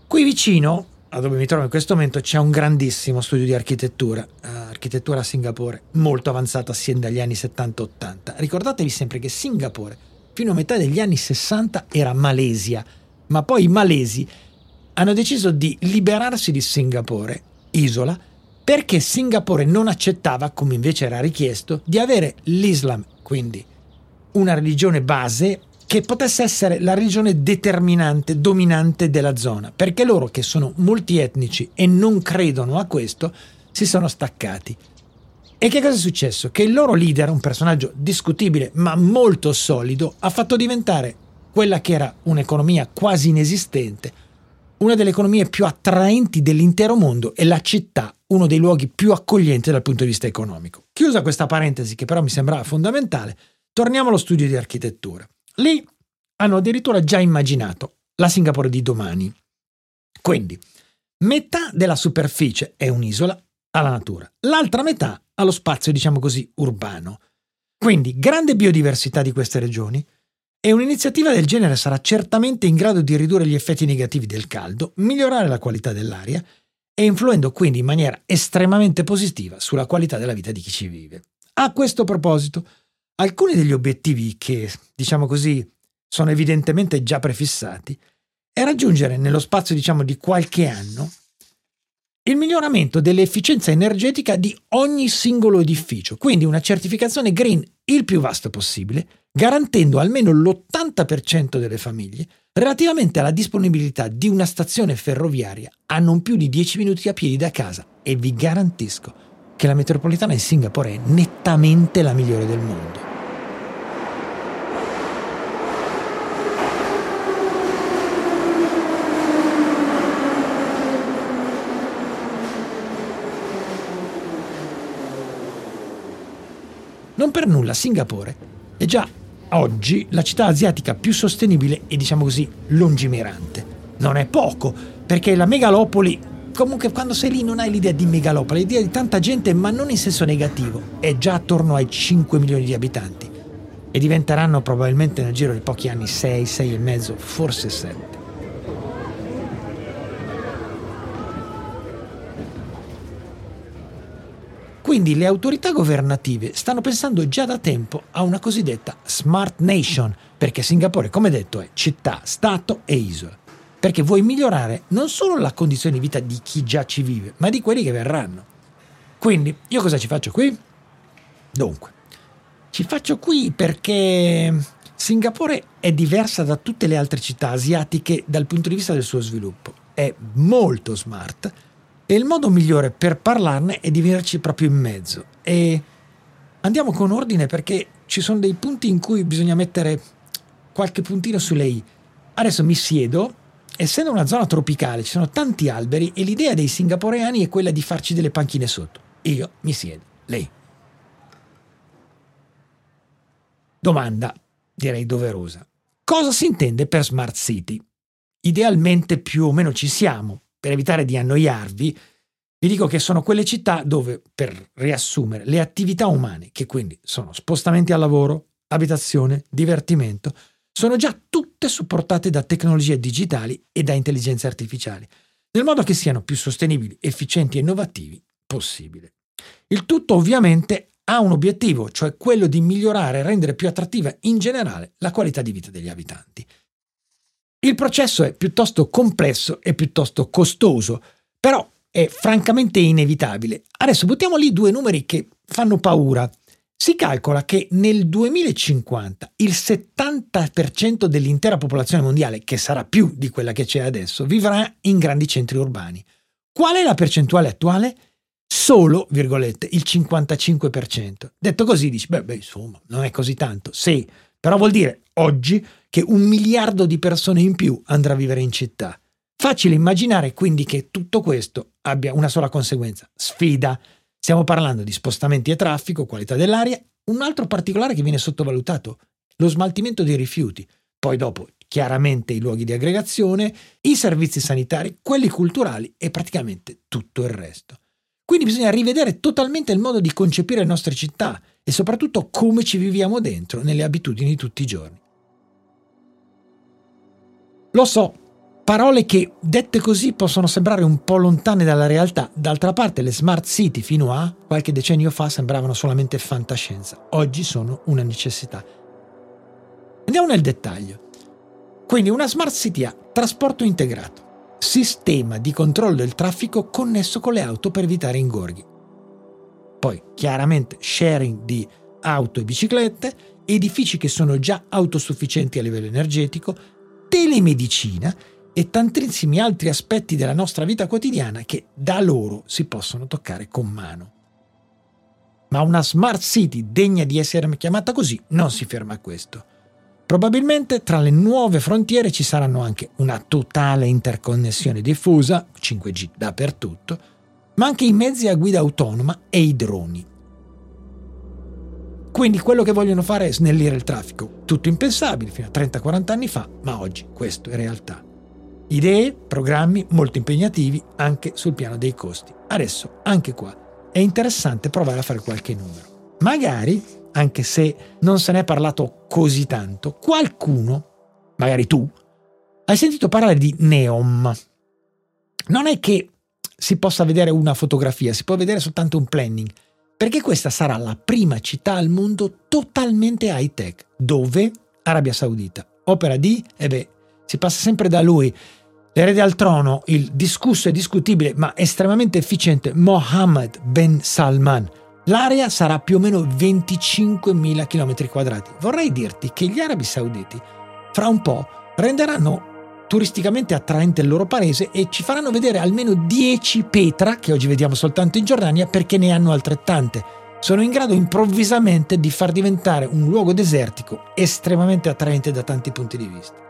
Qui 0.07 0.23
vicino, 0.23 0.85
dove 1.17 1.37
mi 1.37 1.47
trovo 1.47 1.63
in 1.63 1.69
questo 1.69 1.95
momento 1.95 2.19
c'è 2.19 2.37
un 2.37 2.51
grandissimo 2.51 3.21
studio 3.21 3.45
di 3.45 3.55
architettura, 3.55 4.21
uh, 4.21 4.47
architettura 4.69 5.21
a 5.21 5.23
Singapore, 5.23 5.81
molto 5.93 6.29
avanzata 6.29 6.71
sin 6.73 6.99
dagli 6.99 7.19
anni 7.19 7.33
70-80. 7.33 8.35
Ricordatevi 8.35 8.89
sempre 8.89 9.17
che 9.17 9.27
Singapore, 9.27 9.97
fino 10.33 10.51
a 10.51 10.53
metà 10.53 10.77
degli 10.77 10.99
anni 10.99 11.17
60, 11.17 11.87
era 11.91 12.13
Malesia, 12.13 12.85
ma 13.27 13.41
poi 13.41 13.63
i 13.63 13.67
malesi 13.67 14.27
hanno 14.93 15.13
deciso 15.13 15.49
di 15.49 15.75
liberarsi 15.81 16.51
di 16.51 16.61
Singapore, 16.61 17.41
isola, 17.71 18.17
perché 18.63 18.99
Singapore 18.99 19.65
non 19.65 19.87
accettava, 19.87 20.51
come 20.51 20.75
invece 20.75 21.07
era 21.07 21.19
richiesto, 21.19 21.81
di 21.85 21.97
avere 21.97 22.35
l'Islam, 22.43 23.03
quindi 23.23 23.65
una 24.33 24.53
religione 24.53 25.01
base 25.01 25.61
che 25.89 26.01
potesse 26.01 26.43
essere 26.43 26.79
la 26.79 26.93
religione 26.93 27.41
determinante, 27.41 28.39
dominante 28.39 29.09
della 29.09 29.35
zona, 29.35 29.73
perché 29.75 30.05
loro 30.05 30.27
che 30.27 30.43
sono 30.43 30.71
multietnici 30.75 31.71
e 31.73 31.87
non 31.87 32.21
credono 32.21 32.77
a 32.77 32.85
questo, 32.85 33.33
si 33.71 33.87
sono 33.87 34.07
staccati. 34.07 34.77
E 35.57 35.67
che 35.67 35.81
cosa 35.81 35.95
è 35.95 35.97
successo? 35.97 36.51
Che 36.51 36.61
il 36.61 36.73
loro 36.73 36.93
leader, 36.93 37.31
un 37.31 37.39
personaggio 37.39 37.91
discutibile 37.95 38.69
ma 38.75 38.95
molto 38.95 39.51
solido, 39.51 40.13
ha 40.19 40.29
fatto 40.29 40.55
diventare 40.55 41.15
quella 41.51 41.81
che 41.81 41.93
era 41.93 42.13
un'economia 42.21 42.87
quasi 42.93 43.29
inesistente, 43.29 44.13
una 44.77 44.93
delle 44.93 45.09
economie 45.09 45.49
più 45.49 45.65
attraenti 45.65 46.43
dell'intero 46.43 46.95
mondo 46.95 47.33
e 47.33 47.45
la 47.45 47.61
città 47.61 48.15
uno 48.27 48.45
dei 48.45 48.59
luoghi 48.59 48.89
più 48.89 49.11
accoglienti 49.11 49.71
dal 49.71 49.81
punto 49.81 50.03
di 50.03 50.09
vista 50.11 50.27
economico. 50.27 50.83
Chiusa 50.93 51.23
questa 51.23 51.47
parentesi 51.47 51.95
che 51.95 52.05
però 52.05 52.21
mi 52.21 52.29
sembrava 52.29 52.61
fondamentale, 52.61 53.35
torniamo 53.73 54.09
allo 54.09 54.17
studio 54.17 54.45
di 54.45 54.55
architettura. 54.55 55.27
Lì 55.59 55.85
hanno 56.37 56.57
addirittura 56.57 57.03
già 57.03 57.19
immaginato 57.19 57.97
la 58.15 58.29
Singapore 58.29 58.69
di 58.69 58.81
domani. 58.81 59.33
Quindi, 60.21 60.59
metà 61.25 61.69
della 61.71 61.95
superficie 61.95 62.73
è 62.75 62.87
un'isola 62.87 63.41
alla 63.71 63.89
natura, 63.89 64.29
l'altra 64.47 64.83
metà 64.83 65.21
allo 65.35 65.51
spazio, 65.51 65.91
diciamo 65.91 66.19
così, 66.19 66.49
urbano. 66.55 67.19
Quindi, 67.77 68.17
grande 68.17 68.55
biodiversità 68.55 69.21
di 69.21 69.31
queste 69.31 69.59
regioni, 69.59 70.05
e 70.61 70.73
un'iniziativa 70.73 71.31
del 71.31 71.45
genere 71.45 71.77
sarà 71.77 71.99
certamente 72.01 72.67
in 72.67 72.75
grado 72.75 73.01
di 73.01 73.15
ridurre 73.15 73.47
gli 73.47 73.53
effetti 73.53 73.85
negativi 73.85 74.25
del 74.25 74.47
caldo, 74.47 74.91
migliorare 74.97 75.47
la 75.47 75.57
qualità 75.57 75.93
dell'aria 75.93 76.43
e 76.93 77.05
influendo 77.05 77.53
quindi 77.53 77.79
in 77.79 77.85
maniera 77.85 78.21
estremamente 78.25 79.05
positiva 79.05 79.57
sulla 79.61 79.85
qualità 79.85 80.17
della 80.17 80.33
vita 80.33 80.51
di 80.51 80.59
chi 80.59 80.69
ci 80.69 80.87
vive. 80.87 81.23
A 81.53 81.71
questo 81.71 82.03
proposito, 82.03 82.67
alcuni 83.19 83.55
degli 83.55 83.71
obiettivi 83.71 84.35
che, 84.37 84.69
diciamo 84.95 85.25
così, 85.25 85.67
sono 86.07 86.31
evidentemente 86.31 87.03
già 87.03 87.19
prefissati 87.19 87.97
è 88.51 88.63
raggiungere 88.63 89.15
nello 89.15 89.39
spazio, 89.39 89.75
diciamo, 89.75 90.03
di 90.03 90.17
qualche 90.17 90.67
anno 90.67 91.09
il 92.23 92.35
miglioramento 92.35 92.99
dell'efficienza 92.99 93.71
energetica 93.71 94.35
di 94.35 94.55
ogni 94.69 95.07
singolo 95.07 95.61
edificio, 95.61 96.17
quindi 96.17 96.45
una 96.45 96.59
certificazione 96.59 97.31
green 97.31 97.63
il 97.85 98.05
più 98.05 98.19
vasto 98.19 98.49
possibile, 98.49 99.07
garantendo 99.31 99.99
almeno 99.99 100.31
l'80% 100.31 101.57
delle 101.57 101.77
famiglie 101.77 102.27
relativamente 102.51 103.19
alla 103.19 103.31
disponibilità 103.31 104.09
di 104.09 104.27
una 104.27 104.45
stazione 104.45 104.95
ferroviaria 104.95 105.71
a 105.87 105.99
non 105.99 106.21
più 106.21 106.35
di 106.35 106.49
10 106.49 106.77
minuti 106.77 107.07
a 107.07 107.13
piedi 107.13 107.37
da 107.37 107.49
casa. 107.49 107.87
E 108.03 108.15
vi 108.15 108.33
garantisco 108.33 109.28
che 109.59 109.67
la 109.67 109.73
metropolitana 109.73 110.31
di 110.31 110.39
Singapore 110.39 110.93
è 110.93 110.99
nettamente 111.03 112.01
la 112.01 112.13
migliore 112.13 112.45
del 112.45 112.59
mondo. 112.59 112.99
Non 127.15 127.31
per 127.31 127.45
nulla 127.45 127.73
Singapore 127.73 128.35
è 128.77 128.85
già 128.85 129.05
oggi 129.49 130.07
la 130.11 130.21
città 130.21 130.45
asiatica 130.45 130.95
più 130.95 131.11
sostenibile 131.11 131.81
e 131.87 131.97
diciamo 131.97 132.23
così 132.23 132.49
lungimirante. 132.67 133.65
Non 133.97 134.15
è 134.15 134.25
poco, 134.25 134.73
perché 135.05 135.35
la 135.35 135.45
megalopoli, 135.45 136.17
comunque 136.53 136.91
quando 136.91 137.13
sei 137.13 137.31
lì 137.31 137.43
non 137.43 137.59
hai 137.59 137.71
l'idea 137.71 137.91
di 137.91 138.05
megalopoli, 138.05 138.61
l'idea 138.61 138.81
di 138.81 138.89
tanta 138.89 139.19
gente, 139.19 139.53
ma 139.53 139.71
non 139.71 139.89
in 139.89 139.97
senso 139.97 140.25
negativo, 140.25 140.81
è 140.99 141.17
già 141.17 141.33
attorno 141.33 141.75
ai 141.75 141.89
5 141.89 142.39
milioni 142.39 142.65
di 142.65 142.73
abitanti 142.73 143.29
e 143.91 143.99
diventeranno 143.99 144.61
probabilmente 144.61 145.23
nel 145.23 145.33
giro 145.33 145.53
di 145.53 145.59
pochi 145.59 145.89
anni 145.89 146.07
6, 146.07 146.45
6 146.45 146.73
e 146.73 146.77
mezzo, 146.77 147.15
forse 147.17 147.69
7. 147.69 148.17
Quindi 154.81 155.15
le 155.15 155.27
autorità 155.27 155.71
governative 155.71 156.51
stanno 156.55 156.81
pensando 156.81 157.27
già 157.27 157.45
da 157.45 157.59
tempo 157.59 158.03
a 158.11 158.23
una 158.23 158.39
cosiddetta 158.39 158.97
Smart 159.05 159.59
Nation, 159.59 160.15
perché 160.35 160.63
Singapore, 160.63 161.11
come 161.11 161.29
detto, 161.29 161.61
è 161.61 161.69
città, 161.73 162.21
stato 162.23 162.81
e 162.85 162.95
isola. 162.95 163.37
Perché 163.79 164.01
vuoi 164.01 164.21
migliorare 164.21 164.83
non 164.89 165.07
solo 165.07 165.37
la 165.37 165.53
condizione 165.53 165.95
di 165.95 166.01
vita 166.01 166.19
di 166.19 166.39
chi 166.43 166.63
già 166.63 166.85
ci 166.85 167.01
vive, 167.01 167.33
ma 167.37 167.49
di 167.49 167.61
quelli 167.61 167.83
che 167.83 167.91
verranno. 167.91 168.45
Quindi, 169.17 169.55
io 169.69 169.81
cosa 169.81 169.97
ci 169.97 170.07
faccio 170.07 170.31
qui? 170.31 170.57
Dunque, 171.51 171.91
ci 172.69 172.83
faccio 172.83 173.17
qui 173.17 173.51
perché 173.51 174.53
Singapore 174.95 175.63
è 175.79 175.91
diversa 175.93 176.43
da 176.43 176.57
tutte 176.57 176.87
le 176.87 176.97
altre 176.97 177.19
città 177.19 177.49
asiatiche 177.51 178.23
dal 178.27 178.45
punto 178.45 178.69
di 178.69 178.75
vista 178.75 178.93
del 178.93 179.03
suo 179.03 179.21
sviluppo. 179.21 179.73
È 179.93 180.13
molto 180.33 180.95
smart 180.95 181.51
e 182.05 182.15
il 182.15 182.25
modo 182.25 182.49
migliore 182.49 182.91
per 182.91 183.17
parlarne 183.17 183.79
è 183.79 183.91
di 183.91 184.01
venirci 184.01 184.39
proprio 184.39 184.67
in 184.67 184.75
mezzo. 184.75 185.25
E 185.41 185.81
andiamo 186.61 186.91
con 186.91 187.11
ordine 187.11 187.45
perché 187.45 187.87
ci 188.05 188.21
sono 188.21 188.39
dei 188.39 188.53
punti 188.53 188.89
in 188.89 188.99
cui 188.99 189.23
bisogna 189.23 189.55
mettere 189.55 190.01
qualche 190.73 191.01
puntino 191.01 191.39
sulle 191.39 191.65
i. 191.65 191.83
Adesso 192.33 192.63
mi 192.63 192.75
siedo, 192.75 193.33
essendo 193.81 194.11
una 194.11 194.25
zona 194.25 194.45
tropicale, 194.45 195.03
ci 195.03 195.11
sono 195.11 195.29
tanti 195.29 195.69
alberi 195.69 196.11
e 196.13 196.23
l'idea 196.23 196.53
dei 196.53 196.67
singaporeani 196.67 197.45
è 197.45 197.47
quella 197.47 197.71
di 197.71 197.81
farci 197.81 198.13
delle 198.13 198.29
panchine 198.29 198.67
sotto. 198.67 198.99
Io 199.21 199.51
mi 199.61 199.71
siedo, 199.71 200.03
lei. 200.25 200.49
Domanda, 203.79 204.35
direi 204.73 205.05
doverosa. 205.05 205.65
Cosa 206.03 206.33
si 206.33 206.45
intende 206.45 206.87
per 206.87 207.05
smart 207.05 207.33
city? 207.33 207.81
Idealmente 208.41 209.17
più 209.19 209.45
o 209.45 209.53
meno 209.53 209.71
ci 209.71 209.87
siamo, 209.87 210.41
per 210.59 210.73
evitare 210.73 211.05
di 211.05 211.15
annoiarvi, 211.15 211.97
vi 212.59 212.67
dico 212.67 212.85
che 212.85 212.99
sono 212.99 213.23
quelle 213.23 213.45
città 213.45 213.83
dove, 213.85 214.21
per 214.35 214.71
riassumere, 214.73 215.45
le 215.45 215.61
attività 215.61 216.07
umane, 216.07 216.49
che 216.51 216.65
quindi 216.65 216.99
sono 217.01 217.31
spostamenti 217.31 217.93
al 217.93 218.01
lavoro, 218.01 218.47
abitazione, 218.67 219.45
divertimento, 219.49 220.33
sono 220.79 220.95
già 220.95 221.13
tutte 221.27 221.67
supportate 221.67 222.29
da 222.29 222.41
tecnologie 222.41 223.01
digitali 223.01 223.61
e 223.73 223.83
da 223.83 223.91
intelligenze 223.91 224.47
artificiali, 224.47 225.05
nel 225.51 225.65
modo 225.65 225.83
che 225.83 225.93
siano 225.93 226.23
più 226.23 226.37
sostenibili, 226.37 226.95
efficienti 227.01 227.57
e 227.57 227.59
innovativi 227.59 228.23
possibile. 228.45 229.15
Il 229.67 229.85
tutto 229.85 230.13
ovviamente 230.13 230.93
ha 231.03 231.19
un 231.19 231.33
obiettivo, 231.33 231.89
cioè 231.89 232.15
quello 232.15 232.47
di 232.47 232.61
migliorare 232.61 233.19
e 233.19 233.23
rendere 233.23 233.55
più 233.55 233.67
attrattiva 233.67 234.15
in 234.21 234.37
generale 234.37 234.93
la 234.99 235.11
qualità 235.11 235.41
di 235.41 235.51
vita 235.51 235.69
degli 235.69 235.89
abitanti. 235.89 236.47
Il 237.59 237.75
processo 237.75 238.23
è 238.23 238.31
piuttosto 238.31 238.87
complesso 238.87 239.59
e 239.61 239.73
piuttosto 239.73 240.29
costoso, 240.29 241.03
però 241.37 241.69
è 241.91 242.07
francamente 242.07 242.79
inevitabile. 242.79 243.63
Adesso 243.79 244.05
buttiamo 244.05 244.37
lì 244.37 244.53
due 244.53 244.71
numeri 244.71 245.05
che 245.05 245.27
fanno 245.45 245.77
paura. 245.77 246.31
Si 246.81 246.95
calcola 246.95 247.43
che 247.43 247.67
nel 247.71 248.07
2050 248.07 249.33
il 249.37 249.49
70% 249.49 251.07
dell'intera 251.07 251.57
popolazione 251.57 252.01
mondiale, 252.01 252.39
che 252.45 252.55
sarà 252.55 252.85
più 252.85 253.11
di 253.17 253.27
quella 253.27 253.51
che 253.51 253.65
c'è 253.65 253.79
adesso, 253.79 254.25
vivrà 254.25 254.75
in 254.83 254.97
grandi 254.97 255.27
centri 255.27 255.57
urbani. 255.57 256.01
Qual 256.53 256.77
è 256.77 256.83
la 256.83 256.93
percentuale 256.93 257.49
attuale? 257.49 257.95
Solo, 258.47 259.07
virgolette, 259.09 259.67
il 259.69 259.83
55%. 259.85 261.31
Detto 261.37 261.65
così 261.65 261.89
dici, 261.89 262.07
beh, 262.07 262.23
beh, 262.23 262.35
insomma, 262.35 262.79
non 262.87 263.03
è 263.03 263.11
così 263.11 263.33
tanto. 263.33 263.71
Sì, 263.73 264.07
però 264.39 264.55
vuol 264.55 264.71
dire 264.71 265.01
oggi 265.15 265.63
che 265.89 266.01
un 266.07 266.21
miliardo 266.21 266.85
di 266.85 266.97
persone 266.97 267.41
in 267.41 267.55
più 267.55 267.81
andrà 267.87 268.13
a 268.13 268.15
vivere 268.15 268.39
in 268.39 268.53
città. 268.53 268.97
Facile 269.35 269.75
immaginare 269.75 270.33
quindi 270.33 270.63
che 270.63 270.87
tutto 270.91 271.19
questo 271.19 271.73
abbia 271.81 272.13
una 272.13 272.29
sola 272.29 272.47
conseguenza, 272.47 273.09
sfida. 273.13 273.77
Stiamo 274.19 274.43
parlando 274.43 274.83
di 274.83 274.91
spostamenti 274.91 275.49
e 275.49 275.55
traffico, 275.55 276.05
qualità 276.05 276.35
dell'aria. 276.35 276.79
Un 277.05 277.21
altro 277.21 277.47
particolare 277.47 277.95
che 277.95 278.03
viene 278.03 278.17
sottovalutato, 278.17 278.99
lo 279.37 279.47
smaltimento 279.47 280.03
dei 280.03 280.15
rifiuti. 280.15 280.67
Poi 280.99 281.17
dopo, 281.17 281.47
chiaramente 281.67 282.33
i 282.33 282.39
luoghi 282.39 282.65
di 282.65 282.73
aggregazione, 282.73 283.53
i 283.81 283.95
servizi 283.95 284.39
sanitari, 284.39 284.99
quelli 285.01 285.29
culturali 285.29 285.93
e 285.97 286.11
praticamente 286.11 286.81
tutto 286.87 287.23
il 287.23 287.29
resto. 287.29 287.79
Quindi 288.25 288.45
bisogna 288.45 288.69
rivedere 288.69 289.19
totalmente 289.19 289.71
il 289.71 289.79
modo 289.79 289.99
di 289.99 290.13
concepire 290.13 290.59
le 290.59 290.67
nostre 290.67 290.93
città 290.93 291.41
e 291.63 291.71
soprattutto 291.71 292.29
come 292.29 292.63
ci 292.63 292.77
viviamo 292.77 293.19
dentro 293.19 293.63
nelle 293.63 293.81
abitudini 293.81 294.29
di 294.29 294.35
tutti 294.35 294.61
i 294.61 294.67
giorni. 294.67 294.99
Lo 297.71 297.85
so, 297.85 298.18
parole 298.69 299.03
che 299.07 299.31
dette 299.41 299.79
così 299.79 300.13
possono 300.13 300.45
sembrare 300.45 300.83
un 300.83 301.03
po' 301.03 301.17
lontane 301.17 301.63
dalla 301.63 301.87
realtà, 301.87 302.29
d'altra 302.35 302.71
parte 302.71 303.01
le 303.01 303.11
smart 303.11 303.43
city 303.43 303.81
fino 303.81 304.13
a 304.13 304.31
qualche 304.45 304.71
decennio 304.71 305.09
fa 305.09 305.27
sembravano 305.27 305.73
solamente 305.73 306.19
fantascienza, 306.19 307.07
oggi 307.13 307.41
sono 307.43 307.81
una 307.85 308.03
necessità. 308.03 308.63
Andiamo 310.05 310.27
nel 310.27 310.41
dettaglio. 310.41 311.07
Quindi 311.87 312.11
una 312.11 312.27
smart 312.27 312.53
city 312.53 312.83
ha 312.83 312.95
trasporto 313.11 313.63
integrato, 313.63 314.57
sistema 314.59 315.39
di 315.39 315.51
controllo 315.51 315.95
del 315.95 316.13
traffico 316.13 316.69
connesso 316.69 317.19
con 317.19 317.33
le 317.33 317.41
auto 317.41 317.71
per 317.71 317.85
evitare 317.85 318.19
ingorghi. 318.19 318.63
Poi 319.79 319.99
chiaramente 320.13 320.77
sharing 320.79 321.43
di 321.43 321.67
auto 322.01 322.39
e 322.39 322.43
biciclette 322.43 323.13
edifici 323.45 323.97
che 323.97 324.09
sono 324.09 324.37
già 324.37 324.65
autosufficienti 324.69 325.57
a 325.57 325.63
livello 325.63 325.87
energetico, 325.87 326.55
telemedicina 327.09 328.15
e 328.53 328.69
tantissimi 328.69 329.39
altri 329.39 329.69
aspetti 329.69 330.15
della 330.15 330.33
nostra 330.33 330.65
vita 330.65 330.87
quotidiana 330.87 331.41
che 331.41 331.67
da 331.73 332.01
loro 332.01 332.43
si 332.45 332.65
possono 332.65 333.07
toccare 333.07 333.47
con 333.47 333.67
mano. 333.67 334.11
Ma 335.49 335.61
una 335.61 335.81
smart 335.81 336.21
city 336.21 336.65
degna 336.69 337.03
di 337.03 337.17
essere 337.17 337.57
chiamata 337.57 337.91
così 337.91 338.19
non 338.29 338.51
si 338.51 338.65
ferma 338.65 338.93
a 338.93 338.99
questo. 338.99 339.43
Probabilmente 340.05 340.83
tra 340.83 340.99
le 340.99 341.11
nuove 341.11 341.59
frontiere 341.59 342.11
ci 342.11 342.23
saranno 342.23 342.61
anche 342.61 342.89
una 342.97 343.23
totale 343.25 343.85
interconnessione 343.85 344.81
diffusa, 344.81 345.45
5G 345.59 346.09
dappertutto, 346.17 346.99
ma 347.55 347.67
anche 347.67 347.85
i 347.85 347.93
mezzi 347.93 348.27
a 348.27 348.35
guida 348.35 348.59
autonoma 348.59 349.21
e 349.29 349.39
i 349.39 349.55
droni. 349.55 350.05
Quindi 352.11 352.39
quello 352.39 352.63
che 352.63 352.71
vogliono 352.71 353.03
fare 353.03 353.27
è 353.27 353.31
snellire 353.31 353.75
il 353.75 353.83
traffico, 353.83 354.41
tutto 354.45 354.67
impensabile 354.67 355.31
fino 355.31 355.47
a 355.47 355.51
30-40 355.51 356.11
anni 356.11 356.27
fa, 356.27 356.49
ma 356.63 356.79
oggi 356.79 357.05
questo 357.13 357.49
è 357.51 357.55
realtà. 357.55 358.03
Idee, 358.69 359.13
programmi 359.13 359.85
molto 359.91 360.17
impegnativi 360.17 360.81
anche 360.97 361.31
sul 361.35 361.53
piano 361.53 361.77
dei 361.77 361.95
costi. 361.95 362.33
Adesso, 362.47 362.99
anche 363.03 363.33
qua, 363.33 363.89
è 363.91 363.99
interessante 363.99 364.69
provare 364.69 364.99
a 364.99 365.03
fare 365.03 365.19
qualche 365.19 365.55
numero. 365.55 366.15
Magari, 366.19 366.83
anche 367.13 367.43
se 367.43 367.75
non 368.01 368.19
se 368.19 368.31
ne 368.31 368.39
è 368.39 368.43
parlato 368.43 369.05
così 369.09 369.45
tanto, 369.45 369.93
qualcuno, 369.93 371.33
magari 371.37 371.65
tu, 371.65 371.87
hai 372.65 372.77
sentito 372.77 373.09
parlare 373.09 373.35
di 373.35 373.55
Neom. 373.57 374.31
Non 375.47 375.65
è 375.65 375.79
che 375.79 376.09
si 376.55 376.77
possa 376.77 377.03
vedere 377.03 377.31
una 377.31 377.55
fotografia, 377.55 378.13
si 378.13 378.23
può 378.23 378.35
vedere 378.35 378.59
soltanto 378.59 378.97
un 378.97 379.05
planning 379.05 379.49
perché 379.99 380.21
questa 380.21 380.49
sarà 380.49 380.77
la 380.77 380.95
prima 380.95 381.39
città 381.39 381.73
al 381.73 381.89
mondo 381.89 382.45
totalmente 382.47 383.25
high 383.29 383.53
tech. 383.53 383.85
Dove? 383.97 384.49
Arabia 384.83 385.11
Saudita. 385.11 385.67
Opera 385.83 386.15
di? 386.15 386.41
E 386.55 386.67
beh, 386.67 386.89
si 387.25 387.37
passa 387.37 387.59
sempre 387.59 387.89
da 387.89 388.01
lui. 388.01 388.33
L'erede 388.93 389.21
al 389.21 389.35
trono, 389.35 389.81
il 389.85 390.09
discusso 390.13 390.67
e 390.67 390.71
discutibile 390.71 391.33
ma 391.35 391.53
estremamente 391.55 392.17
efficiente 392.17 392.73
Mohammed 392.73 393.59
Ben 393.63 394.01
Salman. 394.01 394.67
L'area 395.05 395.49
sarà 395.49 395.79
più 395.79 395.97
o 395.97 395.99
meno 395.99 396.21
25.000 396.21 397.67
km 397.67 398.07
quadrati. 398.07 398.51
Vorrei 398.59 398.91
dirti 398.91 399.31
che 399.33 399.47
gli 399.47 399.59
arabi 399.59 399.83
sauditi 399.83 400.39
fra 400.91 401.07
un 401.07 401.21
po' 401.21 401.47
renderanno 401.75 402.47
turisticamente 402.87 403.53
attraente 403.53 404.01
il 404.01 404.07
loro 404.07 404.25
paese 404.25 404.69
e 404.71 404.87
ci 404.89 405.03
faranno 405.03 405.29
vedere 405.29 405.59
almeno 405.59 405.93
10 405.93 406.63
Petra, 406.63 407.17
che 407.17 407.31
oggi 407.31 407.45
vediamo 407.45 407.75
soltanto 407.75 408.17
in 408.17 408.25
Giordania, 408.25 408.65
perché 408.65 408.97
ne 408.97 409.11
hanno 409.11 409.31
altrettante. 409.31 410.03
Sono 410.39 410.63
in 410.63 410.71
grado 410.71 410.93
improvvisamente 410.93 411.99
di 411.99 412.09
far 412.09 412.31
diventare 412.31 412.89
un 412.91 413.07
luogo 413.07 413.33
desertico 413.33 414.11
estremamente 414.15 414.89
attraente 414.89 415.31
da 415.31 415.43
tanti 415.43 415.71
punti 415.71 415.97
di 415.97 416.07
vista. 416.07 416.48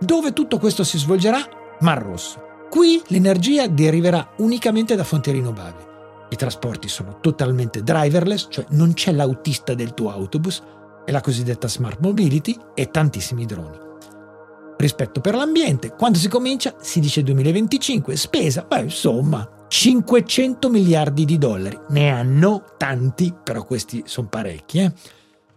Dove 0.00 0.32
tutto 0.32 0.58
questo 0.58 0.84
si 0.84 0.98
svolgerà? 0.98 1.40
Mar 1.80 2.02
Rosso. 2.02 2.42
Qui 2.70 3.02
l'energia 3.08 3.66
deriverà 3.66 4.34
unicamente 4.38 4.96
da 4.96 5.04
fonti 5.04 5.30
rinnovabili. 5.30 5.92
I 6.30 6.36
trasporti 6.36 6.88
sono 6.88 7.18
totalmente 7.20 7.82
driverless, 7.82 8.48
cioè 8.50 8.66
non 8.70 8.94
c'è 8.94 9.12
l'autista 9.12 9.74
del 9.74 9.94
tuo 9.94 10.10
autobus, 10.10 10.62
è 11.04 11.12
la 11.12 11.20
cosiddetta 11.20 11.68
smart 11.68 12.00
mobility 12.00 12.58
e 12.74 12.90
tantissimi 12.90 13.46
droni 13.46 13.82
rispetto 14.76 15.20
per 15.20 15.34
l'ambiente. 15.34 15.92
Quando 15.92 16.18
si 16.18 16.28
comincia 16.28 16.74
si 16.78 17.00
dice 17.00 17.22
2025, 17.22 18.16
spesa, 18.16 18.64
beh 18.68 18.82
insomma 18.82 19.48
500 19.66 20.68
miliardi 20.68 21.24
di 21.24 21.38
dollari. 21.38 21.78
Ne 21.88 22.10
hanno 22.10 22.64
tanti, 22.76 23.34
però 23.42 23.64
questi 23.64 24.02
sono 24.06 24.28
parecchi. 24.28 24.78
Eh? 24.80 24.92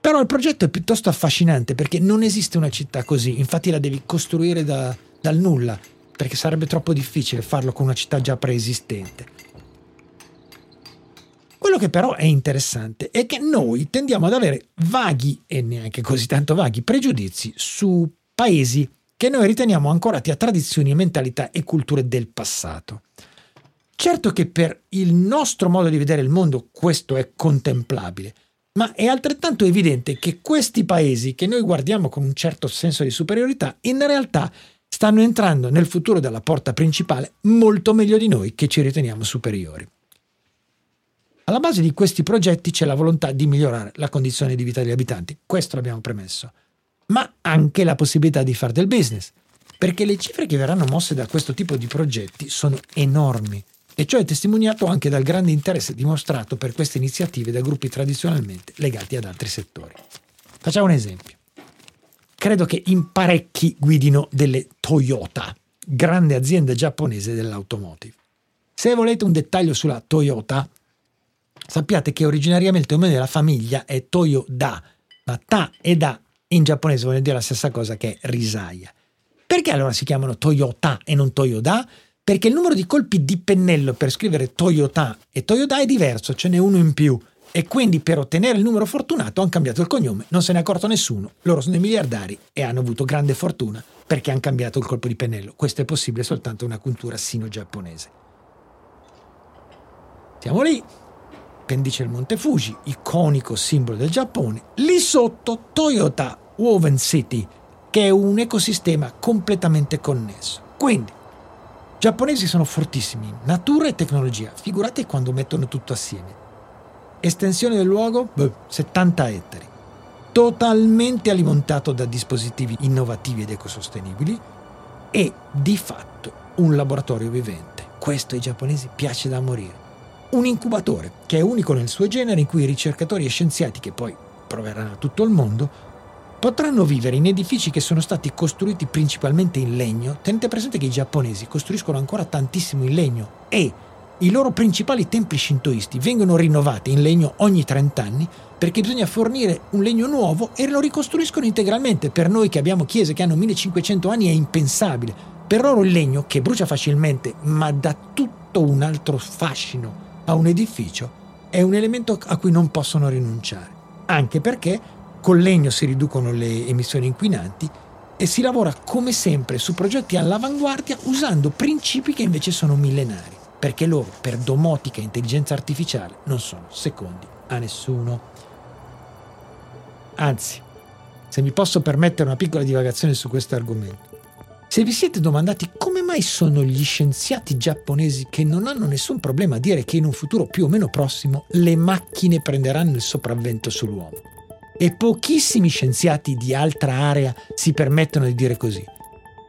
Però 0.07 0.21
il 0.21 0.25
progetto 0.25 0.63
è 0.63 0.69
piuttosto 0.69 1.09
affascinante 1.09 1.75
perché 1.75 1.99
non 1.99 2.23
esiste 2.23 2.55
una 2.55 2.69
città 2.69 3.03
così, 3.03 3.39
infatti 3.39 3.69
la 3.69 3.77
devi 3.77 4.03
costruire 4.05 4.63
da, 4.63 4.95
dal 5.19 5.35
nulla, 5.35 5.77
perché 6.15 6.37
sarebbe 6.37 6.65
troppo 6.65 6.93
difficile 6.93 7.41
farlo 7.41 7.73
con 7.73 7.83
una 7.83 7.93
città 7.93 8.21
già 8.21 8.37
preesistente. 8.37 9.25
Quello 11.57 11.77
che 11.77 11.89
però 11.89 12.15
è 12.15 12.23
interessante 12.23 13.11
è 13.11 13.25
che 13.25 13.39
noi 13.39 13.89
tendiamo 13.89 14.27
ad 14.27 14.31
avere 14.31 14.67
vaghi 14.75 15.43
e 15.45 15.61
neanche 15.61 16.01
così 16.01 16.25
tanto 16.25 16.55
vaghi 16.55 16.83
pregiudizi 16.83 17.51
su 17.57 18.09
paesi 18.33 18.89
che 19.17 19.27
noi 19.27 19.45
riteniamo 19.45 19.89
ancorati 19.89 20.31
a 20.31 20.37
tradizioni, 20.37 20.95
mentalità 20.95 21.51
e 21.51 21.65
culture 21.65 22.07
del 22.07 22.29
passato. 22.29 23.01
Certo 23.93 24.31
che 24.31 24.45
per 24.45 24.83
il 24.89 25.13
nostro 25.13 25.67
modo 25.67 25.89
di 25.89 25.97
vedere 25.97 26.21
il 26.21 26.29
mondo 26.29 26.69
questo 26.71 27.17
è 27.17 27.31
contemplabile, 27.35 28.33
ma 28.77 28.93
è 28.93 29.07
altrettanto 29.07 29.65
evidente 29.65 30.17
che 30.19 30.39
questi 30.39 30.85
paesi 30.85 31.33
che 31.33 31.47
noi 31.47 31.61
guardiamo 31.61 32.09
con 32.09 32.23
un 32.23 32.33
certo 32.33 32.67
senso 32.67 33.03
di 33.03 33.09
superiorità, 33.09 33.75
in 33.81 34.05
realtà 34.05 34.51
stanno 34.87 35.21
entrando 35.21 35.69
nel 35.71 35.87
futuro 35.87 36.19
dalla 36.19 36.41
porta 36.41 36.73
principale 36.73 37.33
molto 37.41 37.93
meglio 37.93 38.17
di 38.17 38.27
noi 38.27 38.53
che 38.53 38.67
ci 38.67 38.81
riteniamo 38.81 39.23
superiori. 39.23 39.87
Alla 41.45 41.59
base 41.59 41.81
di 41.81 41.93
questi 41.93 42.21
progetti 42.21 42.69
c'è 42.69 42.85
la 42.85 42.93
volontà 42.93 43.31
di 43.31 43.47
migliorare 43.47 43.93
la 43.95 44.09
condizione 44.09 44.53
di 44.53 44.63
vita 44.63 44.81
degli 44.81 44.91
abitanti, 44.91 45.39
questo 45.45 45.75
l'abbiamo 45.75 46.01
premesso. 46.01 46.51
Ma 47.07 47.33
anche 47.41 47.83
la 47.83 47.95
possibilità 47.95 48.43
di 48.43 48.53
fare 48.53 48.73
del 48.73 48.85
business, 48.85 49.31
perché 49.77 50.05
le 50.05 50.17
cifre 50.17 50.45
che 50.45 50.57
verranno 50.57 50.85
mosse 50.85 51.15
da 51.15 51.25
questo 51.25 51.55
tipo 51.55 51.77
di 51.77 51.87
progetti 51.87 52.47
sono 52.47 52.77
enormi 52.93 53.63
e 53.99 54.05
ciò 54.05 54.19
è 54.19 54.25
testimoniato 54.25 54.85
anche 54.85 55.09
dal 55.09 55.23
grande 55.23 55.49
interesse 55.49 55.95
dimostrato 55.95 56.55
per 56.55 56.71
queste 56.71 56.99
iniziative 56.99 57.51
da 57.51 57.61
gruppi 57.61 57.89
tradizionalmente 57.89 58.73
legati 58.75 59.15
ad 59.15 59.23
altri 59.23 59.47
settori. 59.47 59.91
Facciamo 60.59 60.85
un 60.85 60.91
esempio. 60.91 61.35
Credo 62.35 62.65
che 62.65 62.83
in 62.85 63.11
parecchi 63.11 63.75
guidino 63.79 64.27
delle 64.31 64.67
Toyota, 64.79 65.51
grande 65.83 66.35
azienda 66.35 66.75
giapponese 66.75 67.33
dell'automotive. 67.33 68.13
Se 68.75 68.93
volete 68.93 69.23
un 69.23 69.31
dettaglio 69.31 69.73
sulla 69.73 70.03
Toyota, 70.05 70.69
sappiate 71.67 72.13
che 72.13 72.23
originariamente 72.23 72.93
il 72.93 72.99
nome 72.99 73.11
della 73.11 73.25
famiglia 73.25 73.83
è 73.85 74.07
Toyoda, 74.07 74.83
ma 75.25 75.41
Ta 75.43 75.71
e 75.81 75.97
Da 75.97 76.21
in 76.49 76.63
giapponese 76.63 77.05
vuol 77.05 77.19
dire 77.21 77.33
la 77.33 77.41
stessa 77.41 77.71
cosa 77.71 77.97
che 77.97 78.19
risaia. 78.21 78.93
Perché 79.47 79.71
allora 79.71 79.91
si 79.91 80.05
chiamano 80.05 80.37
Toyota 80.37 80.99
e 81.03 81.15
non 81.15 81.33
Toyoda? 81.33 81.89
Perché 82.27 82.49
il 82.49 82.53
numero 82.53 82.73
di 82.73 82.85
colpi 82.85 83.23
di 83.23 83.37
pennello 83.37 83.93
per 83.93 84.11
scrivere 84.11 84.53
Toyota 84.53 85.17
e 85.31 85.45
Toyoda 85.45 85.79
è 85.79 85.85
diverso, 85.85 86.33
ce 86.33 86.49
n'è 86.49 86.57
uno 86.57 86.75
in 86.75 86.93
più. 86.93 87.17
E 87.53 87.65
quindi 87.65 88.01
per 88.01 88.19
ottenere 88.19 88.57
il 88.57 88.65
numero 88.65 88.85
fortunato 88.85 89.39
hanno 89.39 89.49
cambiato 89.49 89.79
il 89.79 89.87
cognome, 89.87 90.25
non 90.27 90.41
se 90.41 90.51
ne 90.51 90.57
è 90.57 90.61
accorto 90.61 90.87
nessuno, 90.87 91.31
loro 91.43 91.61
sono 91.61 91.77
i 91.77 91.79
miliardari 91.79 92.37
e 92.51 92.63
hanno 92.63 92.81
avuto 92.81 93.05
grande 93.05 93.33
fortuna 93.33 93.81
perché 94.05 94.31
hanno 94.31 94.41
cambiato 94.41 94.77
il 94.77 94.85
colpo 94.85 95.07
di 95.07 95.15
pennello. 95.15 95.53
Questo 95.55 95.83
è 95.83 95.85
possibile 95.85 96.23
soltanto 96.23 96.65
in 96.65 96.71
una 96.71 96.81
cultura 96.81 97.15
sino-giapponese. 97.15 98.09
Siamo 100.39 100.61
lì, 100.63 100.83
pendice 101.65 102.03
del 102.03 102.11
Monte 102.11 102.35
Fuji, 102.35 102.75
iconico 102.83 103.55
simbolo 103.55 103.95
del 103.95 104.09
Giappone, 104.09 104.63
lì 104.75 104.99
sotto 104.99 105.69
Toyota 105.71 106.37
Woven 106.57 106.97
City, 106.97 107.47
che 107.89 108.07
è 108.07 108.09
un 108.09 108.37
ecosistema 108.37 109.13
completamente 109.13 110.01
connesso. 110.01 110.61
Quindi, 110.77 111.15
giapponesi 111.99 112.47
sono 112.47 112.63
fortissimi 112.63 113.33
natura 113.45 113.87
e 113.87 113.95
tecnologia, 113.95 114.51
figurate 114.53 115.05
quando 115.05 115.31
mettono 115.31 115.67
tutto 115.67 115.93
assieme. 115.93 116.45
Estensione 117.19 117.75
del 117.75 117.87
luogo? 117.87 118.29
Beh, 118.33 118.51
70 118.67 119.29
ettari. 119.29 119.65
Totalmente 120.31 121.31
alimentato 121.31 121.91
da 121.91 122.05
dispositivi 122.05 122.77
innovativi 122.81 123.41
ed 123.41 123.51
ecosostenibili 123.51 124.39
e 125.09 125.33
di 125.51 125.77
fatto 125.77 126.31
un 126.55 126.75
laboratorio 126.75 127.31
vivente. 127.31 127.85
Questo 127.99 128.35
ai 128.35 128.41
giapponesi 128.41 128.89
piace 128.93 129.29
da 129.29 129.39
morire 129.39 129.85
un 130.29 130.45
incubatore 130.45 131.11
che 131.25 131.37
è 131.37 131.41
unico 131.41 131.73
nel 131.73 131.87
suo 131.87 132.07
genere 132.07 132.41
in 132.41 132.47
cui 132.47 132.65
ricercatori 132.65 133.25
e 133.25 133.29
scienziati 133.29 133.79
che 133.79 133.93
poi 133.93 134.13
proveranno 134.45 134.93
a 134.93 134.97
tutto 134.97 135.23
il 135.23 135.29
mondo 135.29 135.69
potranno 136.39 136.83
vivere 136.83 137.15
in 137.15 137.25
edifici 137.25 137.71
che 137.71 137.79
sono 137.79 137.99
stati 137.99 138.31
costruiti 138.33 138.85
principalmente 138.85 139.59
in 139.59 139.75
legno. 139.75 140.17
Tenete 140.21 140.47
presente 140.47 140.77
che 140.77 140.85
i 140.85 140.91
giapponesi 140.91 141.47
costruiscono 141.47 141.97
ancora 141.97 142.25
tantissimo 142.25 142.83
in 142.83 142.93
legno 142.93 143.29
e 143.49 143.73
i 144.19 144.31
loro 144.31 144.51
principali 144.51 145.07
templi 145.07 145.37
shintoisti 145.37 145.99
vengono 145.99 146.35
rinnovati 146.35 146.91
in 146.91 147.01
legno 147.01 147.33
ogni 147.37 147.63
30 147.63 148.01
anni 148.01 148.27
perché 148.57 148.81
bisogna 148.81 149.05
fornire 149.05 149.61
un 149.71 149.83
legno 149.83 150.07
nuovo 150.07 150.49
e 150.55 150.67
lo 150.67 150.79
ricostruiscono 150.79 151.45
integralmente. 151.45 152.09
Per 152.09 152.29
noi 152.29 152.49
che 152.49 152.59
abbiamo 152.59 152.85
chiese 152.85 153.13
che 153.13 153.23
hanno 153.23 153.35
1500 153.35 154.09
anni 154.09 154.27
è 154.27 154.31
impensabile. 154.31 155.13
Per 155.47 155.61
loro 155.61 155.83
il 155.83 155.91
legno, 155.91 156.25
che 156.27 156.41
brucia 156.41 156.65
facilmente, 156.65 157.35
ma 157.41 157.71
dà 157.71 157.95
tutto 158.13 158.61
un 158.61 158.81
altro 158.81 159.17
fascino 159.17 160.05
a 160.25 160.33
un 160.33 160.47
edificio 160.47 161.25
è 161.49 161.61
un 161.61 161.73
elemento 161.73 162.19
a 162.27 162.37
cui 162.37 162.51
non 162.51 162.69
possono 162.69 163.07
rinunciare, 163.07 163.69
anche 164.07 164.41
perché 164.41 164.79
col 165.27 165.41
legno 165.41 165.71
si 165.71 165.85
riducono 165.85 166.31
le 166.31 166.67
emissioni 166.67 167.05
inquinanti 167.05 167.69
e 168.15 168.25
si 168.25 168.41
lavora 168.41 168.73
come 168.73 169.11
sempre 169.11 169.57
su 169.57 169.73
progetti 169.73 170.15
all'avanguardia 170.15 170.97
usando 171.03 171.49
principi 171.49 172.13
che 172.13 172.23
invece 172.23 172.51
sono 172.51 172.77
millenari, 172.77 173.35
perché 173.59 173.87
loro 173.87 174.09
per 174.21 174.37
domotica 174.37 175.01
e 175.01 175.03
intelligenza 175.03 175.53
artificiale 175.53 176.19
non 176.27 176.39
sono 176.39 176.67
secondi 176.69 177.27
a 177.47 177.57
nessuno. 177.57 178.21
Anzi, 180.15 180.61
se 181.27 181.41
mi 181.41 181.51
posso 181.51 181.81
permettere 181.81 182.29
una 182.29 182.37
piccola 182.37 182.63
divagazione 182.63 183.13
su 183.13 183.27
questo 183.27 183.55
argomento. 183.55 184.07
Se 184.69 184.81
vi 184.85 184.93
siete 184.93 185.19
domandati 185.19 185.71
come 185.77 186.01
mai 186.03 186.21
sono 186.21 186.63
gli 186.63 186.85
scienziati 186.85 187.57
giapponesi 187.57 188.27
che 188.29 188.45
non 188.45 188.65
hanno 188.65 188.85
nessun 188.85 189.19
problema 189.19 189.57
a 189.57 189.59
dire 189.59 189.83
che 189.83 189.97
in 189.97 190.05
un 190.05 190.13
futuro 190.13 190.45
più 190.45 190.63
o 190.63 190.69
meno 190.69 190.87
prossimo 190.87 191.47
le 191.49 191.75
macchine 191.75 192.39
prenderanno 192.41 192.95
il 192.95 193.01
sopravvento 193.01 193.69
sull'uomo, 193.69 194.35
e 194.77 194.93
pochissimi 194.93 195.69
scienziati 195.69 196.35
di 196.35 196.53
altra 196.53 196.93
area 196.93 197.35
si 197.53 197.73
permettono 197.73 198.25
di 198.25 198.35
dire 198.35 198.57
così, 198.57 198.83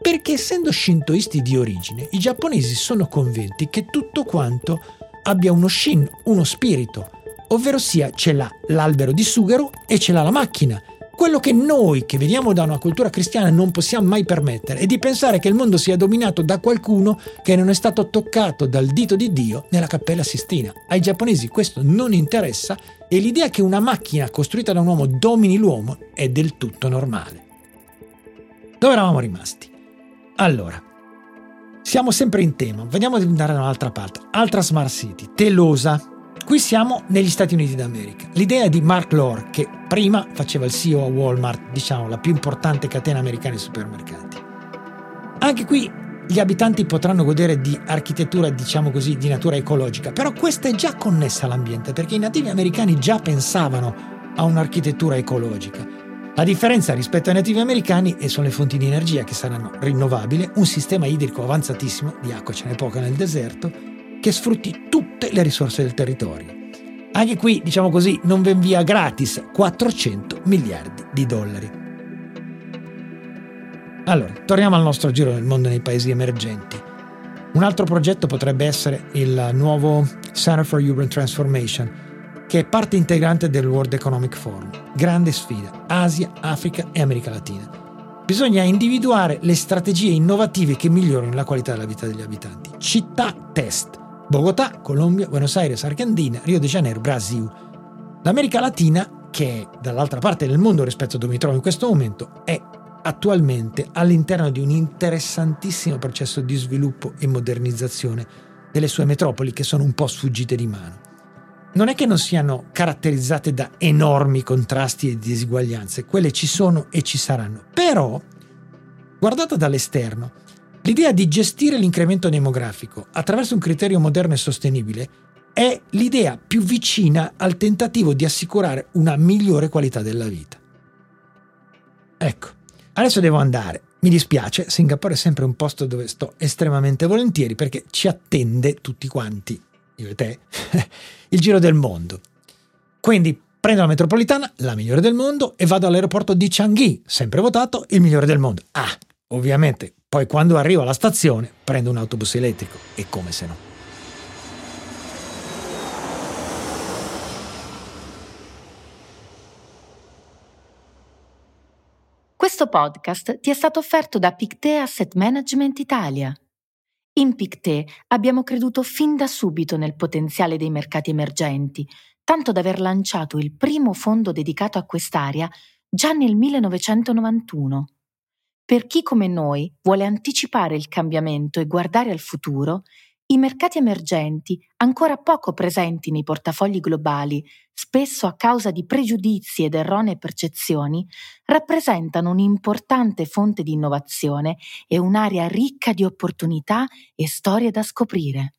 perché 0.00 0.32
essendo 0.32 0.72
shintoisti 0.72 1.42
di 1.42 1.56
origine, 1.56 2.08
i 2.12 2.18
giapponesi 2.18 2.74
sono 2.74 3.06
convinti 3.06 3.68
che 3.68 3.86
tutto 3.86 4.24
quanto 4.24 4.80
abbia 5.22 5.52
uno 5.52 5.68
shin, 5.68 6.08
uno 6.24 6.44
spirito, 6.44 7.10
ovvero 7.48 7.78
sia 7.78 8.10
ce 8.10 8.32
l'ha 8.32 8.50
l'albero 8.68 9.12
di 9.12 9.22
sughero 9.22 9.70
e 9.86 9.98
ce 9.98 10.12
l'ha 10.12 10.22
la 10.22 10.30
macchina, 10.30 10.82
quello 11.18 11.40
che 11.40 11.52
noi, 11.52 12.06
che 12.06 12.16
veniamo 12.16 12.52
da 12.52 12.62
una 12.62 12.78
cultura 12.78 13.10
cristiana, 13.10 13.50
non 13.50 13.72
possiamo 13.72 14.06
mai 14.06 14.24
permettere 14.24 14.78
è 14.78 14.86
di 14.86 15.00
pensare 15.00 15.40
che 15.40 15.48
il 15.48 15.54
mondo 15.54 15.76
sia 15.76 15.96
dominato 15.96 16.42
da 16.42 16.60
qualcuno 16.60 17.18
che 17.42 17.56
non 17.56 17.68
è 17.68 17.74
stato 17.74 18.08
toccato 18.08 18.66
dal 18.66 18.86
dito 18.86 19.16
di 19.16 19.32
Dio 19.32 19.66
nella 19.70 19.88
Cappella 19.88 20.22
Sistina. 20.22 20.72
Ai 20.86 21.00
giapponesi 21.00 21.48
questo 21.48 21.80
non 21.82 22.12
interessa 22.12 22.78
e 23.08 23.18
l'idea 23.18 23.50
che 23.50 23.62
una 23.62 23.80
macchina 23.80 24.30
costruita 24.30 24.72
da 24.72 24.80
un 24.80 24.86
uomo 24.86 25.06
domini 25.06 25.56
l'uomo 25.56 25.98
è 26.14 26.28
del 26.28 26.56
tutto 26.56 26.88
normale. 26.88 27.46
Dove 28.78 28.92
eravamo 28.92 29.18
rimasti? 29.18 29.68
Allora, 30.36 30.80
siamo 31.82 32.12
sempre 32.12 32.42
in 32.42 32.54
tema, 32.54 32.84
vediamo 32.84 33.18
di 33.18 33.24
andare 33.24 33.54
da 33.54 33.58
un'altra 33.58 33.90
parte. 33.90 34.20
Altra 34.30 34.62
smart 34.62 34.88
city, 34.88 35.30
Telosa, 35.34 36.00
Qui 36.48 36.58
siamo 36.58 37.02
negli 37.08 37.28
Stati 37.28 37.52
Uniti 37.52 37.74
d'America. 37.74 38.26
L'idea 38.32 38.68
di 38.68 38.80
Mark 38.80 39.12
Lore, 39.12 39.48
che 39.50 39.68
prima 39.86 40.26
faceva 40.32 40.64
il 40.64 40.70
CEO 40.72 41.04
a 41.04 41.06
Walmart, 41.06 41.72
diciamo 41.72 42.08
la 42.08 42.16
più 42.16 42.32
importante 42.32 42.88
catena 42.88 43.18
americana 43.18 43.54
di 43.54 43.60
supermercati. 43.60 44.38
Anche 45.40 45.66
qui 45.66 45.92
gli 46.26 46.38
abitanti 46.38 46.86
potranno 46.86 47.24
godere 47.24 47.60
di 47.60 47.78
architettura, 47.84 48.48
diciamo 48.48 48.90
così, 48.90 49.18
di 49.18 49.28
natura 49.28 49.56
ecologica, 49.56 50.10
però 50.10 50.32
questa 50.32 50.70
è 50.70 50.74
già 50.74 50.94
connessa 50.94 51.44
all'ambiente 51.44 51.92
perché 51.92 52.14
i 52.14 52.18
nativi 52.18 52.48
americani 52.48 52.98
già 52.98 53.18
pensavano 53.18 53.94
a 54.34 54.42
un'architettura 54.44 55.18
ecologica. 55.18 55.86
La 56.34 56.44
differenza 56.44 56.94
rispetto 56.94 57.28
ai 57.28 57.34
nativi 57.34 57.58
americani 57.58 58.16
sono 58.26 58.46
le 58.46 58.52
fonti 58.54 58.78
di 58.78 58.86
energia 58.86 59.22
che 59.22 59.34
saranno 59.34 59.72
rinnovabili, 59.80 60.48
un 60.54 60.64
sistema 60.64 61.04
idrico 61.04 61.42
avanzatissimo, 61.42 62.14
di 62.22 62.32
acqua 62.32 62.54
ce 62.54 62.64
n'è 62.64 62.74
poca 62.74 63.00
nel 63.00 63.12
deserto, 63.12 63.87
che 64.20 64.32
sfrutti 64.32 64.86
tutte 64.88 65.30
le 65.32 65.42
risorse 65.42 65.82
del 65.82 65.94
territorio. 65.94 66.56
Anche 67.12 67.36
qui, 67.36 67.60
diciamo 67.64 67.90
così, 67.90 68.18
non 68.24 68.42
ven 68.42 68.60
via 68.60 68.82
gratis 68.82 69.42
400 69.52 70.42
miliardi 70.44 71.04
di 71.12 71.26
dollari. 71.26 71.70
Allora, 74.04 74.32
torniamo 74.46 74.76
al 74.76 74.82
nostro 74.82 75.10
giro 75.10 75.32
del 75.32 75.42
mondo 75.42 75.68
nei 75.68 75.80
paesi 75.80 76.10
emergenti. 76.10 76.80
Un 77.54 77.62
altro 77.62 77.84
progetto 77.84 78.26
potrebbe 78.26 78.66
essere 78.66 79.08
il 79.12 79.50
nuovo 79.52 80.06
Center 80.32 80.64
for 80.64 80.80
Urban 80.80 81.08
Transformation, 81.08 81.90
che 82.46 82.60
è 82.60 82.64
parte 82.64 82.96
integrante 82.96 83.50
del 83.50 83.66
World 83.66 83.92
Economic 83.92 84.36
Forum. 84.36 84.70
Grande 84.94 85.32
sfida, 85.32 85.84
Asia, 85.86 86.32
Africa 86.40 86.88
e 86.92 87.02
America 87.02 87.30
Latina. 87.30 88.22
Bisogna 88.24 88.62
individuare 88.62 89.38
le 89.42 89.54
strategie 89.54 90.10
innovative 90.10 90.76
che 90.76 90.88
migliorano 90.88 91.32
la 91.32 91.44
qualità 91.44 91.72
della 91.72 91.86
vita 91.86 92.06
degli 92.06 92.22
abitanti. 92.22 92.70
Città 92.78 93.34
test 93.52 94.06
Bogotà, 94.30 94.80
Colombia, 94.82 95.26
Buenos 95.26 95.56
Aires, 95.56 95.84
Argentina, 95.84 96.38
Rio 96.44 96.58
de 96.58 96.66
Janeiro, 96.66 97.00
Brasil. 97.00 97.50
L'America 98.22 98.60
Latina, 98.60 99.28
che 99.30 99.62
è 99.62 99.78
dall'altra 99.80 100.20
parte 100.20 100.46
del 100.46 100.58
mondo 100.58 100.84
rispetto 100.84 101.16
a 101.16 101.18
dove 101.18 101.32
mi 101.32 101.38
trovo 101.38 101.54
in 101.54 101.62
questo 101.62 101.88
momento, 101.88 102.42
è 102.44 102.60
attualmente 103.02 103.88
all'interno 103.90 104.50
di 104.50 104.60
un 104.60 104.68
interessantissimo 104.68 105.96
processo 105.96 106.42
di 106.42 106.56
sviluppo 106.56 107.14
e 107.18 107.26
modernizzazione 107.26 108.26
delle 108.70 108.88
sue 108.88 109.06
metropoli 109.06 109.54
che 109.54 109.62
sono 109.62 109.82
un 109.82 109.94
po' 109.94 110.06
sfuggite 110.06 110.56
di 110.56 110.66
mano. 110.66 111.00
Non 111.72 111.88
è 111.88 111.94
che 111.94 112.04
non 112.04 112.18
siano 112.18 112.66
caratterizzate 112.70 113.54
da 113.54 113.70
enormi 113.78 114.42
contrasti 114.42 115.10
e 115.10 115.18
diseguaglianze, 115.18 116.04
quelle 116.04 116.32
ci 116.32 116.46
sono 116.46 116.88
e 116.90 117.00
ci 117.00 117.16
saranno, 117.16 117.62
però, 117.72 118.20
guardata 119.18 119.56
dall'esterno, 119.56 120.32
L'idea 120.88 121.12
di 121.12 121.28
gestire 121.28 121.76
l'incremento 121.76 122.30
demografico 122.30 123.08
attraverso 123.12 123.52
un 123.52 123.60
criterio 123.60 124.00
moderno 124.00 124.32
e 124.32 124.38
sostenibile 124.38 125.08
è 125.52 125.78
l'idea 125.90 126.38
più 126.38 126.62
vicina 126.62 127.34
al 127.36 127.58
tentativo 127.58 128.14
di 128.14 128.24
assicurare 128.24 128.86
una 128.92 129.14
migliore 129.16 129.68
qualità 129.68 130.00
della 130.00 130.28
vita. 130.28 130.56
Ecco, 132.16 132.48
adesso 132.94 133.20
devo 133.20 133.36
andare. 133.36 133.82
Mi 134.00 134.08
dispiace, 134.08 134.70
Singapore 134.70 135.12
è 135.12 135.16
sempre 135.18 135.44
un 135.44 135.56
posto 135.56 135.84
dove 135.84 136.08
sto 136.08 136.32
estremamente 136.38 137.04
volentieri 137.04 137.54
perché 137.54 137.84
ci 137.90 138.08
attende 138.08 138.76
tutti 138.76 139.08
quanti, 139.08 139.60
io 139.96 140.08
e 140.08 140.14
te, 140.14 140.38
il 141.28 141.38
giro 141.38 141.58
del 141.58 141.74
mondo. 141.74 142.18
Quindi 142.98 143.38
prendo 143.60 143.82
la 143.82 143.88
metropolitana, 143.88 144.50
la 144.56 144.74
migliore 144.74 145.02
del 145.02 145.12
mondo, 145.12 145.52
e 145.58 145.66
vado 145.66 145.86
all'aeroporto 145.86 146.32
di 146.32 146.48
Changi, 146.48 147.02
sempre 147.04 147.42
votato 147.42 147.84
il 147.90 148.00
migliore 148.00 148.24
del 148.24 148.38
mondo. 148.38 148.62
Ah, 148.70 148.96
ovviamente 149.34 149.92
poi 150.10 150.26
quando 150.26 150.56
arrivo 150.56 150.80
alla 150.80 150.94
stazione 150.94 151.52
prendo 151.62 151.90
un 151.90 151.98
autobus 151.98 152.34
elettrico 152.36 152.78
e 152.94 153.10
come 153.10 153.30
se 153.30 153.46
no. 153.46 153.56
Questo 162.34 162.68
podcast 162.68 163.40
ti 163.40 163.50
è 163.50 163.54
stato 163.54 163.78
offerto 163.78 164.18
da 164.18 164.32
Pictet 164.32 164.80
Asset 164.80 165.14
Management 165.14 165.78
Italia. 165.78 166.34
In 167.18 167.34
Pictet 167.34 167.90
abbiamo 168.06 168.42
creduto 168.44 168.82
fin 168.82 169.14
da 169.14 169.26
subito 169.26 169.76
nel 169.76 169.94
potenziale 169.94 170.56
dei 170.56 170.70
mercati 170.70 171.10
emergenti, 171.10 171.86
tanto 172.24 172.52
da 172.52 172.60
aver 172.60 172.80
lanciato 172.80 173.36
il 173.36 173.52
primo 173.52 173.92
fondo 173.92 174.32
dedicato 174.32 174.78
a 174.78 174.84
quest'area 174.84 175.50
già 175.86 176.12
nel 176.12 176.34
1991 176.34 177.88
per 178.68 178.86
chi 178.86 179.02
come 179.02 179.28
noi 179.28 179.72
vuole 179.80 180.04
anticipare 180.04 180.76
il 180.76 180.88
cambiamento 180.88 181.58
e 181.58 181.64
guardare 181.64 182.10
al 182.10 182.18
futuro, 182.18 182.82
i 183.28 183.38
mercati 183.38 183.78
emergenti, 183.78 184.60
ancora 184.76 185.16
poco 185.16 185.54
presenti 185.54 186.10
nei 186.10 186.22
portafogli 186.22 186.78
globali, 186.78 187.42
spesso 187.72 188.26
a 188.26 188.36
causa 188.36 188.70
di 188.70 188.84
pregiudizi 188.84 189.64
ed 189.64 189.72
erronee 189.72 190.18
percezioni, 190.18 191.06
rappresentano 191.46 192.28
un'importante 192.28 193.24
fonte 193.24 193.62
di 193.62 193.72
innovazione 193.72 194.58
e 194.86 194.98
un'area 194.98 195.48
ricca 195.48 195.94
di 195.94 196.04
opportunità 196.04 196.84
e 197.14 197.26
storie 197.26 197.70
da 197.70 197.82
scoprire. 197.82 198.57